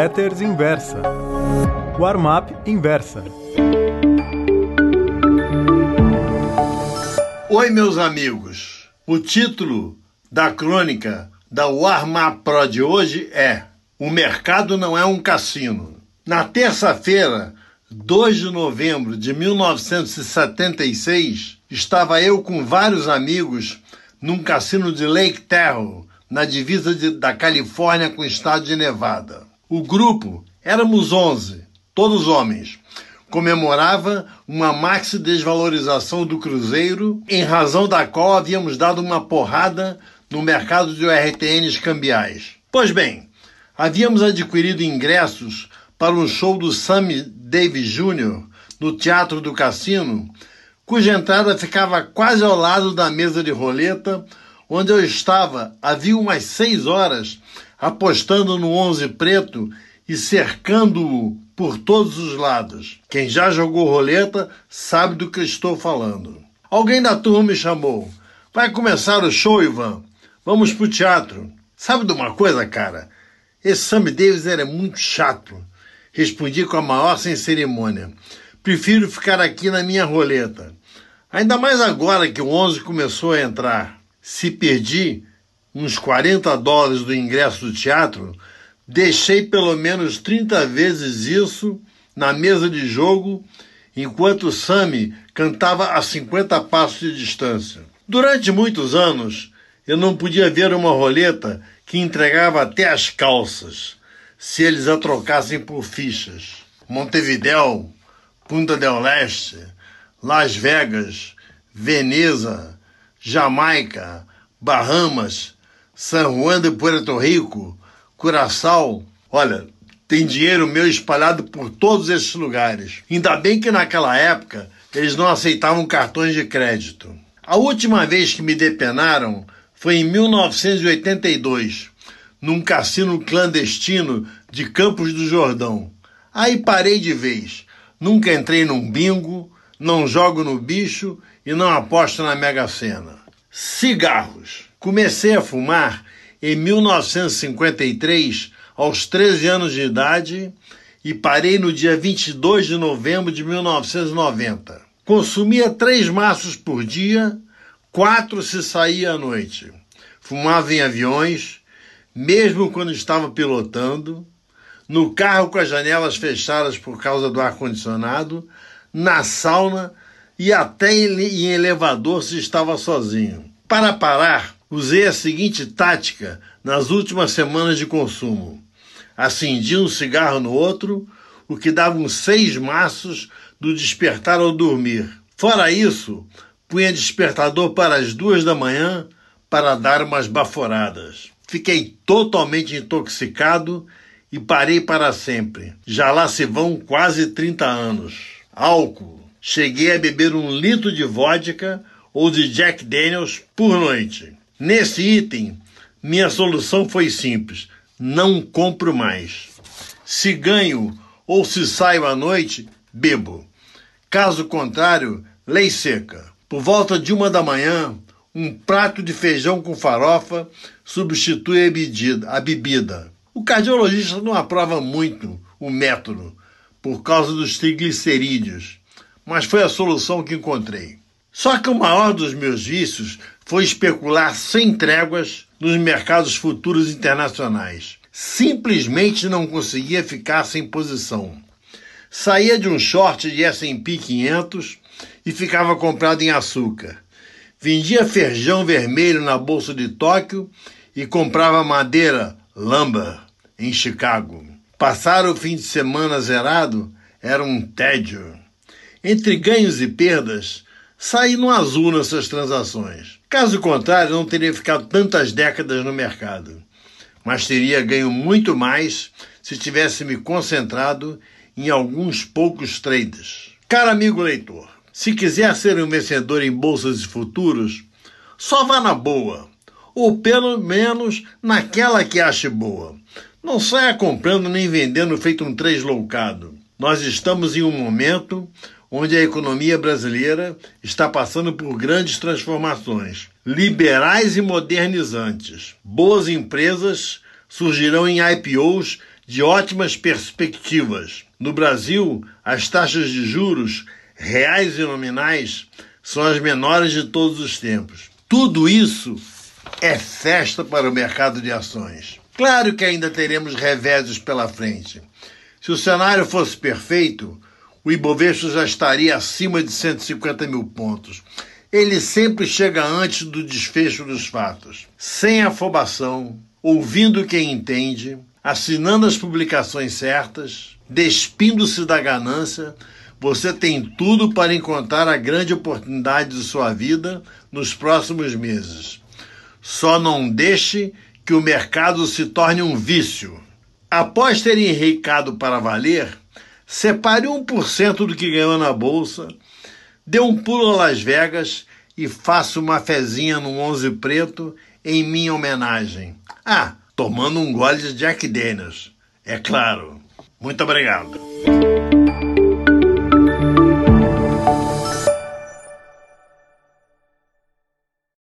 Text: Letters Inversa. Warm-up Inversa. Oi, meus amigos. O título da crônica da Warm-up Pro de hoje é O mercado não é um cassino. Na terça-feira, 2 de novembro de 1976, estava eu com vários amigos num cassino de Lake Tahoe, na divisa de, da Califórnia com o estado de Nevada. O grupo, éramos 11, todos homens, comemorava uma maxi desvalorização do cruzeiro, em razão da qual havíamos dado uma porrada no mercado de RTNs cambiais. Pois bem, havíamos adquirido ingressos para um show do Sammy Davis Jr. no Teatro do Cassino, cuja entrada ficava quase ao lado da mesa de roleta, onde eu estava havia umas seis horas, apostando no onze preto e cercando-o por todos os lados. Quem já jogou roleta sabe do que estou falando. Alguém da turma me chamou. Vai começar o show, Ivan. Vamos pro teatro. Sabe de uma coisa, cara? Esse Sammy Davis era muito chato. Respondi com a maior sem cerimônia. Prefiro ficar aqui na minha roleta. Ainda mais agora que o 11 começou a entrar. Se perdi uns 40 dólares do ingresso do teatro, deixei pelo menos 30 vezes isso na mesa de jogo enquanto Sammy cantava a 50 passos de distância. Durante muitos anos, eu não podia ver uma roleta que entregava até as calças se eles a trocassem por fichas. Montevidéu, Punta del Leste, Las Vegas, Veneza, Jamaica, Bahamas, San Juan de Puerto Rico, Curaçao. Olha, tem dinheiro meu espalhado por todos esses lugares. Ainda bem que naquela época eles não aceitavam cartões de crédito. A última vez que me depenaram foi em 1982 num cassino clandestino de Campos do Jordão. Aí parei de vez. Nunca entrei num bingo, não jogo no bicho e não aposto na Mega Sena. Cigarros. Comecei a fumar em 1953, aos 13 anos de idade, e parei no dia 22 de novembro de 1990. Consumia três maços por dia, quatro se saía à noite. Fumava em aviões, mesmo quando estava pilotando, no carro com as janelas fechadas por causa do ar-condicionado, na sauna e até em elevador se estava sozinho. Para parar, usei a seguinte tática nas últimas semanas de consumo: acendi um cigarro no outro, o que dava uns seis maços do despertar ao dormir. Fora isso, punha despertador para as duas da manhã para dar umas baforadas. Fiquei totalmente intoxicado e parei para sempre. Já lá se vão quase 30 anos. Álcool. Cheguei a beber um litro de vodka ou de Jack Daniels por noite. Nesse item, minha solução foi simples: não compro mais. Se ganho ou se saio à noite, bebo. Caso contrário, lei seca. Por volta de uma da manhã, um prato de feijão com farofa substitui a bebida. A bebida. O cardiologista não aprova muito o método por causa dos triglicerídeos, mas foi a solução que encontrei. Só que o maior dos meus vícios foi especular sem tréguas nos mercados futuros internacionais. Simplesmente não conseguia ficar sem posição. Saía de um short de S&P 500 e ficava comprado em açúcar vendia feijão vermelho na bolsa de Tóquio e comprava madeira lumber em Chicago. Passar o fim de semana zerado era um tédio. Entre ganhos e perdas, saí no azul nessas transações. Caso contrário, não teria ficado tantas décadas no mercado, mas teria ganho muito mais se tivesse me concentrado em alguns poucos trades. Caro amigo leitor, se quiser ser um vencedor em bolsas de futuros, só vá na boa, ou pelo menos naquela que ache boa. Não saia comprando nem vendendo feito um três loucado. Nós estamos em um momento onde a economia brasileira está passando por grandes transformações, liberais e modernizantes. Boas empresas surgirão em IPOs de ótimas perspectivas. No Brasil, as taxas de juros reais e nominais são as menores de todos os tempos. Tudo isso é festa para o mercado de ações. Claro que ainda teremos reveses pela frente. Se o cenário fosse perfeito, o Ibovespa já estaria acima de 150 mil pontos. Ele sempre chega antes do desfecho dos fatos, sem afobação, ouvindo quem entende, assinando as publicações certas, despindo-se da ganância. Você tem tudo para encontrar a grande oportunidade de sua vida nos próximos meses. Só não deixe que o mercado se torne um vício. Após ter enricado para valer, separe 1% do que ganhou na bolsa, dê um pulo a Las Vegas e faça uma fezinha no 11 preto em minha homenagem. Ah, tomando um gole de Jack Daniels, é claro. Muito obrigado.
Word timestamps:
Letters 0.00 0.40
Inversa. 0.40 1.02
Warm-up 1.98 2.54
Inversa. 2.64 3.22
Oi, 7.50 7.68
meus 7.68 7.98
amigos. 7.98 8.88
O 9.06 9.18
título 9.18 9.98
da 10.32 10.50
crônica 10.52 11.30
da 11.52 11.66
Warm-up 11.66 12.38
Pro 12.42 12.66
de 12.66 12.80
hoje 12.80 13.28
é 13.30 13.64
O 13.98 14.08
mercado 14.08 14.78
não 14.78 14.96
é 14.96 15.04
um 15.04 15.18
cassino. 15.18 16.00
Na 16.26 16.44
terça-feira, 16.44 17.52
2 17.90 18.38
de 18.38 18.50
novembro 18.50 19.18
de 19.18 19.34
1976, 19.34 21.58
estava 21.70 22.22
eu 22.22 22.42
com 22.42 22.64
vários 22.64 23.06
amigos 23.06 23.78
num 24.18 24.42
cassino 24.42 24.92
de 24.92 25.06
Lake 25.06 25.42
Tahoe, 25.42 26.06
na 26.30 26.46
divisa 26.46 26.94
de, 26.94 27.10
da 27.10 27.34
Califórnia 27.34 28.08
com 28.08 28.22
o 28.22 28.24
estado 28.24 28.64
de 28.64 28.76
Nevada. 28.76 29.49
O 29.72 29.84
grupo, 29.84 30.44
éramos 30.64 31.12
11, 31.12 31.64
todos 31.94 32.26
homens, 32.26 32.80
comemorava 33.30 34.26
uma 34.48 34.72
maxi 34.72 35.16
desvalorização 35.16 36.26
do 36.26 36.40
cruzeiro, 36.40 37.22
em 37.28 37.44
razão 37.44 37.86
da 37.86 38.04
qual 38.04 38.36
havíamos 38.36 38.76
dado 38.76 39.00
uma 39.00 39.28
porrada 39.28 39.96
no 40.28 40.42
mercado 40.42 40.92
de 40.92 41.06
RTNs 41.06 41.78
cambiais. 41.78 42.56
Pois 42.72 42.90
bem, 42.90 43.28
havíamos 43.78 44.24
adquirido 44.24 44.82
ingressos 44.82 45.70
para 45.96 46.16
um 46.16 46.26
show 46.26 46.58
do 46.58 46.72
Sammy 46.72 47.22
Davis 47.22 47.90
Jr. 47.90 48.42
no 48.80 48.96
Teatro 48.96 49.40
do 49.40 49.52
Cassino, 49.52 50.34
cuja 50.84 51.14
entrada 51.14 51.56
ficava 51.56 52.02
quase 52.02 52.42
ao 52.42 52.56
lado 52.56 52.92
da 52.92 53.08
mesa 53.08 53.40
de 53.40 53.52
roleta, 53.52 54.26
onde 54.68 54.90
eu 54.90 55.04
estava 55.04 55.76
havia 55.80 56.18
umas 56.18 56.42
seis 56.42 56.86
horas, 56.88 57.38
apostando 57.80 58.58
no 58.58 58.72
onze 58.72 59.08
preto 59.08 59.70
e 60.06 60.16
cercando-o 60.16 61.40
por 61.56 61.78
todos 61.78 62.18
os 62.18 62.36
lados. 62.36 63.00
Quem 63.08 63.28
já 63.28 63.50
jogou 63.50 63.88
roleta 63.88 64.50
sabe 64.68 65.14
do 65.14 65.30
que 65.30 65.40
estou 65.40 65.76
falando. 65.76 66.42
Alguém 66.70 67.00
da 67.00 67.16
turma 67.16 67.44
me 67.44 67.56
chamou. 67.56 68.10
Vai 68.52 68.70
começar 68.70 69.24
o 69.24 69.30
show, 69.30 69.62
Ivan. 69.62 70.02
Vamos 70.44 70.72
pro 70.72 70.88
teatro. 70.88 71.50
Sabe 71.76 72.04
de 72.04 72.12
uma 72.12 72.34
coisa, 72.34 72.66
cara? 72.66 73.08
Esse 73.64 73.82
Sammy 73.82 74.10
Davis 74.10 74.46
era 74.46 74.64
muito 74.66 74.98
chato. 74.98 75.64
Respondi 76.12 76.64
com 76.66 76.76
a 76.76 76.82
maior 76.82 77.16
sem 77.16 77.36
cerimônia. 77.36 78.10
Prefiro 78.62 79.10
ficar 79.10 79.40
aqui 79.40 79.70
na 79.70 79.82
minha 79.82 80.04
roleta. 80.04 80.74
Ainda 81.32 81.56
mais 81.56 81.80
agora 81.80 82.30
que 82.30 82.42
o 82.42 82.48
11 82.48 82.80
começou 82.80 83.32
a 83.32 83.40
entrar. 83.40 84.00
Se 84.20 84.50
perdi 84.50 85.22
uns 85.74 85.98
40 85.98 86.56
dólares 86.56 87.02
do 87.02 87.14
ingresso 87.14 87.66
do 87.66 87.72
teatro, 87.72 88.36
deixei 88.86 89.44
pelo 89.44 89.76
menos 89.76 90.18
30 90.18 90.66
vezes 90.66 91.26
isso 91.26 91.80
na 92.14 92.32
mesa 92.32 92.68
de 92.68 92.86
jogo 92.86 93.44
enquanto 93.96 94.52
Sammy 94.52 95.14
cantava 95.34 95.92
a 95.92 96.02
50 96.02 96.60
passos 96.62 96.98
de 96.98 97.16
distância. 97.16 97.82
Durante 98.06 98.50
muitos 98.50 98.94
anos, 98.94 99.52
eu 99.86 99.96
não 99.96 100.16
podia 100.16 100.50
ver 100.50 100.72
uma 100.72 100.90
roleta 100.90 101.62
que 101.86 101.98
entregava 101.98 102.62
até 102.62 102.88
as 102.88 103.10
calças 103.10 103.96
se 104.38 104.62
eles 104.62 104.88
a 104.88 104.96
trocassem 104.96 105.60
por 105.60 105.82
fichas. 105.82 106.56
Montevidéu, 106.88 107.92
Punta 108.48 108.76
del 108.76 109.00
Leste, 109.00 109.58
Las 110.22 110.56
Vegas, 110.56 111.34
Veneza, 111.72 112.78
Jamaica, 113.20 114.26
Bahamas, 114.60 115.54
San 116.02 116.32
Juan 116.32 116.62
de 116.62 116.70
Puerto 116.70 117.18
Rico, 117.18 117.78
Curaçao. 118.16 119.04
Olha, 119.30 119.66
tem 120.08 120.24
dinheiro 120.24 120.66
meu 120.66 120.88
espalhado 120.88 121.44
por 121.44 121.68
todos 121.68 122.08
esses 122.08 122.34
lugares. 122.34 123.02
Ainda 123.10 123.36
bem 123.36 123.60
que 123.60 123.70
naquela 123.70 124.16
época 124.16 124.70
eles 124.94 125.14
não 125.14 125.28
aceitavam 125.28 125.84
cartões 125.84 126.34
de 126.34 126.46
crédito. 126.46 127.14
A 127.42 127.58
última 127.58 128.06
vez 128.06 128.32
que 128.32 128.40
me 128.40 128.54
depenaram 128.54 129.46
foi 129.74 129.96
em 129.96 130.04
1982 130.04 131.90
num 132.40 132.62
cassino 132.62 133.20
clandestino 133.20 134.26
de 134.50 134.70
Campos 134.70 135.12
do 135.12 135.28
Jordão. 135.28 135.92
Aí 136.32 136.56
parei 136.56 136.98
de 136.98 137.12
vez. 137.12 137.66
Nunca 138.00 138.32
entrei 138.32 138.64
num 138.64 138.90
bingo, 138.90 139.52
não 139.78 140.08
jogo 140.08 140.42
no 140.42 140.58
bicho 140.58 141.18
e 141.44 141.52
não 141.52 141.68
aposto 141.68 142.22
na 142.22 142.34
Mega 142.34 142.66
Sena. 142.68 143.18
Cigarros. 143.50 144.69
Comecei 144.80 145.36
a 145.36 145.42
fumar 145.42 146.04
em 146.40 146.56
1953, 146.56 148.50
aos 148.74 149.06
13 149.06 149.46
anos 149.46 149.74
de 149.74 149.82
idade, 149.82 150.54
e 151.04 151.12
parei 151.12 151.58
no 151.58 151.70
dia 151.70 151.98
22 151.98 152.66
de 152.66 152.78
novembro 152.78 153.30
de 153.30 153.44
1990. 153.44 154.80
Consumia 155.04 155.68
três 155.68 156.08
maços 156.08 156.56
por 156.56 156.82
dia, 156.82 157.38
quatro 157.92 158.42
se 158.42 158.62
saía 158.62 159.12
à 159.12 159.18
noite. 159.18 159.70
Fumava 160.18 160.72
em 160.72 160.80
aviões, 160.80 161.60
mesmo 162.14 162.70
quando 162.70 162.90
estava 162.90 163.30
pilotando, 163.30 164.26
no 164.88 165.12
carro 165.12 165.50
com 165.50 165.58
as 165.58 165.68
janelas 165.68 166.16
fechadas 166.16 166.78
por 166.78 166.98
causa 166.98 167.28
do 167.28 167.38
ar-condicionado, 167.38 168.48
na 168.90 169.22
sauna 169.24 169.92
e 170.38 170.54
até 170.54 170.90
em 170.94 171.48
elevador 171.48 172.22
se 172.22 172.38
estava 172.38 172.78
sozinho. 172.78 173.44
Para 173.68 173.92
parar, 173.92 174.58
usei 174.70 175.06
a 175.06 175.12
seguinte 175.12 175.66
tática 175.66 176.40
nas 176.62 176.90
últimas 176.90 177.32
semanas 177.32 177.76
de 177.76 177.86
consumo: 177.86 178.62
acendi 179.16 179.76
um 179.76 179.88
cigarro 179.88 180.38
no 180.38 180.52
outro, 180.52 181.08
o 181.48 181.56
que 181.56 181.72
dava 181.72 181.98
uns 181.98 182.14
seis 182.14 182.56
maços 182.56 183.28
do 183.58 183.74
despertar 183.74 184.38
ao 184.38 184.52
dormir. 184.52 185.10
Fora 185.36 185.72
isso, 185.72 186.26
punha 186.68 186.92
despertador 186.92 187.70
para 187.70 187.96
as 187.96 188.14
duas 188.14 188.44
da 188.44 188.54
manhã 188.54 189.08
para 189.50 189.74
dar 189.74 190.02
umas 190.02 190.28
baforadas. 190.28 191.30
Fiquei 191.48 191.96
totalmente 192.06 192.76
intoxicado 192.76 193.84
e 194.30 194.38
parei 194.38 194.80
para 194.80 195.12
sempre. 195.12 195.74
Já 195.84 196.12
lá 196.12 196.28
se 196.28 196.46
vão 196.46 196.76
quase 196.76 197.28
30 197.28 197.66
anos. 197.66 198.14
Álcool. 198.52 199.18
Cheguei 199.40 199.92
a 199.92 199.98
beber 199.98 200.34
um 200.34 200.50
litro 200.54 200.94
de 200.94 201.02
vodka 201.02 201.82
ou 202.12 202.30
de 202.30 202.48
Jack 202.48 202.84
Daniels 202.84 203.42
por 203.56 203.80
noite. 203.80 204.32
Nesse 204.60 205.00
item, 205.00 205.58
minha 206.02 206.28
solução 206.28 206.86
foi 206.86 207.08
simples: 207.08 207.70
não 207.98 208.42
compro 208.42 208.94
mais. 208.94 209.48
Se 210.04 210.34
ganho 210.34 210.92
ou 211.26 211.46
se 211.46 211.66
saio 211.66 212.04
à 212.04 212.14
noite, 212.14 212.68
bebo. 212.92 213.48
Caso 214.10 214.44
contrário, 214.44 215.24
lei 215.46 215.70
seca. 215.70 216.30
Por 216.46 216.60
volta 216.60 216.98
de 216.98 217.10
uma 217.10 217.30
da 217.30 217.42
manhã, 217.42 217.94
um 218.34 218.52
prato 218.52 219.02
de 219.02 219.14
feijão 219.14 219.62
com 219.62 219.74
farofa 219.74 220.46
substitui 220.84 221.66
a 221.66 221.70
bebida. 221.70 222.28
A 222.28 222.38
bebida. 222.38 223.10
O 223.32 223.42
cardiologista 223.42 224.20
não 224.20 224.34
aprova 224.34 224.78
muito 224.78 225.40
o 225.58 225.70
método 225.70 226.36
por 226.82 227.02
causa 227.02 227.32
dos 227.32 227.56
triglicerídeos, 227.56 228.78
mas 229.24 229.46
foi 229.46 229.62
a 229.62 229.70
solução 229.70 230.22
que 230.22 230.34
encontrei. 230.34 230.98
Só 231.32 231.58
que 231.58 231.70
o 231.70 231.74
maior 231.74 232.12
dos 232.12 232.34
meus 232.34 232.66
vícios 232.66 233.18
foi 233.44 233.64
especular 233.64 234.34
sem 234.34 234.74
tréguas 234.74 235.46
nos 235.58 235.76
mercados 235.76 236.36
futuros 236.36 236.90
internacionais. 236.90 237.98
Simplesmente 238.10 239.28
não 239.28 239.46
conseguia 239.46 240.02
ficar 240.02 240.44
sem 240.44 240.66
posição. 240.66 241.40
Saía 242.10 242.58
de 242.58 242.68
um 242.68 242.78
short 242.78 243.30
de 243.30 243.44
S&P 243.44 243.96
500 243.98 244.78
e 245.24 245.30
ficava 245.30 245.76
comprado 245.76 246.22
em 246.22 246.30
açúcar 246.30 246.98
vendia 247.60 248.06
feijão 248.06 248.64
vermelho 248.64 249.20
na 249.20 249.36
bolsa 249.36 249.74
de 249.74 249.88
Tóquio 249.88 250.50
e 250.96 251.06
comprava 251.06 251.62
madeira 251.62 252.36
lumber 252.56 253.20
em 253.58 253.70
Chicago. 253.70 254.46
Passar 254.78 255.26
o 255.26 255.36
fim 255.36 255.56
de 255.56 255.62
semana 255.62 256.20
zerado 256.20 256.90
era 257.22 257.44
um 257.44 257.60
tédio. 257.60 258.34
Entre 259.04 259.36
ganhos 259.36 259.80
e 259.82 259.88
perdas, 259.88 260.64
saí 261.02 261.34
no 261.34 261.48
azul 261.48 261.92
nessas 261.92 262.28
transações. 262.28 263.18
Caso 263.26 263.58
contrário, 263.58 264.12
não 264.12 264.26
teria 264.26 264.52
ficado 264.52 264.84
tantas 264.84 265.32
décadas 265.32 265.82
no 265.82 265.94
mercado, 265.94 266.62
mas 267.24 267.46
teria 267.46 267.80
ganho 267.80 268.10
muito 268.10 268.54
mais 268.54 269.10
se 269.42 269.56
tivesse 269.56 270.04
me 270.04 270.18
concentrado 270.18 271.18
em 271.56 271.70
alguns 271.70 272.22
poucos 272.22 272.80
trades. 272.80 273.52
Caro 273.66 273.90
amigo 273.90 274.20
leitor, 274.20 274.68
se 274.92 275.14
quiser 275.14 275.56
ser 275.56 275.82
um 275.82 275.88
vencedor 275.88 276.42
em 276.42 276.52
bolsas 276.52 277.00
de 277.00 277.08
futuros, 277.08 277.82
só 278.36 278.64
vá 278.64 278.78
na 278.78 278.92
boa, 278.92 279.48
ou 279.94 280.18
pelo 280.18 280.58
menos 280.58 281.24
naquela 281.42 282.04
que 282.04 282.20
ache 282.20 282.50
boa. 282.50 282.94
Não 283.42 283.58
saia 283.58 283.94
comprando 283.94 284.50
nem 284.50 284.68
vendendo 284.68 285.16
feito 285.16 285.44
um 285.44 285.54
três 285.54 285.82
loucado. 285.82 286.54
Nós 286.78 287.00
estamos 287.00 287.56
em 287.56 287.62
um 287.62 287.70
momento 287.70 288.46
onde 288.90 289.16
a 289.16 289.22
economia 289.22 289.78
brasileira 289.78 290.56
está 290.82 291.08
passando 291.08 291.52
por 291.52 291.76
grandes 291.76 292.18
transformações, 292.18 293.28
liberais 293.46 294.36
e 294.36 294.40
modernizantes. 294.40 295.76
Boas 295.84 296.28
empresas 296.28 297.20
surgirão 297.48 298.08
em 298.08 298.18
IPOs 298.20 298.98
de 299.26 299.42
ótimas 299.42 299.96
perspectivas. 299.96 301.24
No 301.38 301.52
Brasil, 301.52 302.24
as 302.44 302.68
taxas 302.68 303.10
de 303.10 303.24
juros 303.24 303.84
reais 304.16 304.76
e 304.76 304.82
nominais 304.82 305.68
são 306.02 306.22
as 306.24 306.40
menores 306.40 306.92
de 306.92 307.04
todos 307.04 307.38
os 307.38 307.58
tempos. 307.58 308.10
Tudo 308.28 308.68
isso 308.68 309.16
é 309.80 309.96
festa 309.98 310.64
para 310.64 310.88
o 310.88 310.92
mercado 310.92 311.40
de 311.40 311.52
ações. 311.52 312.20
Claro 312.36 312.74
que 312.74 312.84
ainda 312.84 313.08
teremos 313.08 313.54
reveses 313.54 314.18
pela 314.18 314.48
frente. 314.48 315.00
Se 315.60 315.70
o 315.70 315.76
cenário 315.76 316.24
fosse 316.24 316.56
perfeito, 316.56 317.40
o 317.84 317.90
Ibovespa 317.90 318.50
já 318.50 318.64
estaria 318.64 319.16
acima 319.16 319.62
de 319.62 319.72
150 319.72 320.46
mil 320.46 320.64
pontos. 320.64 321.22
Ele 321.72 322.00
sempre 322.00 322.46
chega 322.46 322.84
antes 322.84 323.26
do 323.26 323.44
desfecho 323.44 324.04
dos 324.04 324.26
fatos, 324.26 324.88
sem 324.98 325.42
afobação, 325.42 326.38
ouvindo 326.62 327.24
quem 327.24 327.52
entende, 327.52 328.18
assinando 328.42 329.06
as 329.06 329.16
publicações 329.16 329.94
certas, 329.94 330.76
despindo-se 330.88 331.84
da 331.86 332.00
ganância. 332.00 332.74
Você 333.20 333.52
tem 333.52 333.82
tudo 333.82 334.34
para 334.34 334.54
encontrar 334.54 335.06
a 335.06 335.16
grande 335.16 335.54
oportunidade 335.54 336.36
de 336.36 336.42
sua 336.42 336.74
vida 336.74 337.22
nos 337.52 337.72
próximos 337.72 338.34
meses. 338.34 339.00
Só 339.62 339.98
não 339.98 340.28
deixe 340.28 340.92
que 341.24 341.34
o 341.34 341.40
mercado 341.40 342.06
se 342.06 342.26
torne 342.26 342.62
um 342.62 342.76
vício. 342.76 343.40
Após 343.90 344.42
ter 344.42 344.58
enricado 344.58 345.34
para 345.34 345.60
valer, 345.60 346.19
separe 346.70 347.26
1% 347.26 348.06
do 348.06 348.14
que 348.14 348.30
ganhou 348.30 348.56
na 348.56 348.72
bolsa, 348.72 349.26
dê 350.06 350.20
um 350.20 350.36
pulo 350.36 350.70
a 350.70 350.76
Las 350.76 351.02
Vegas 351.02 351.66
e 351.98 352.06
faça 352.06 352.60
uma 352.60 352.78
fezinha 352.78 353.40
no 353.40 353.58
11 353.58 353.90
preto 353.96 354.54
em 354.84 355.02
minha 355.02 355.34
homenagem. 355.34 356.14
Ah, 356.44 356.76
tomando 356.94 357.40
um 357.40 357.52
gole 357.52 357.78
de 357.78 357.94
Jack 357.94 358.28
Daniels, 358.28 358.92
é 359.24 359.36
claro. 359.36 360.00
Muito 360.40 360.62
obrigado. 360.62 361.20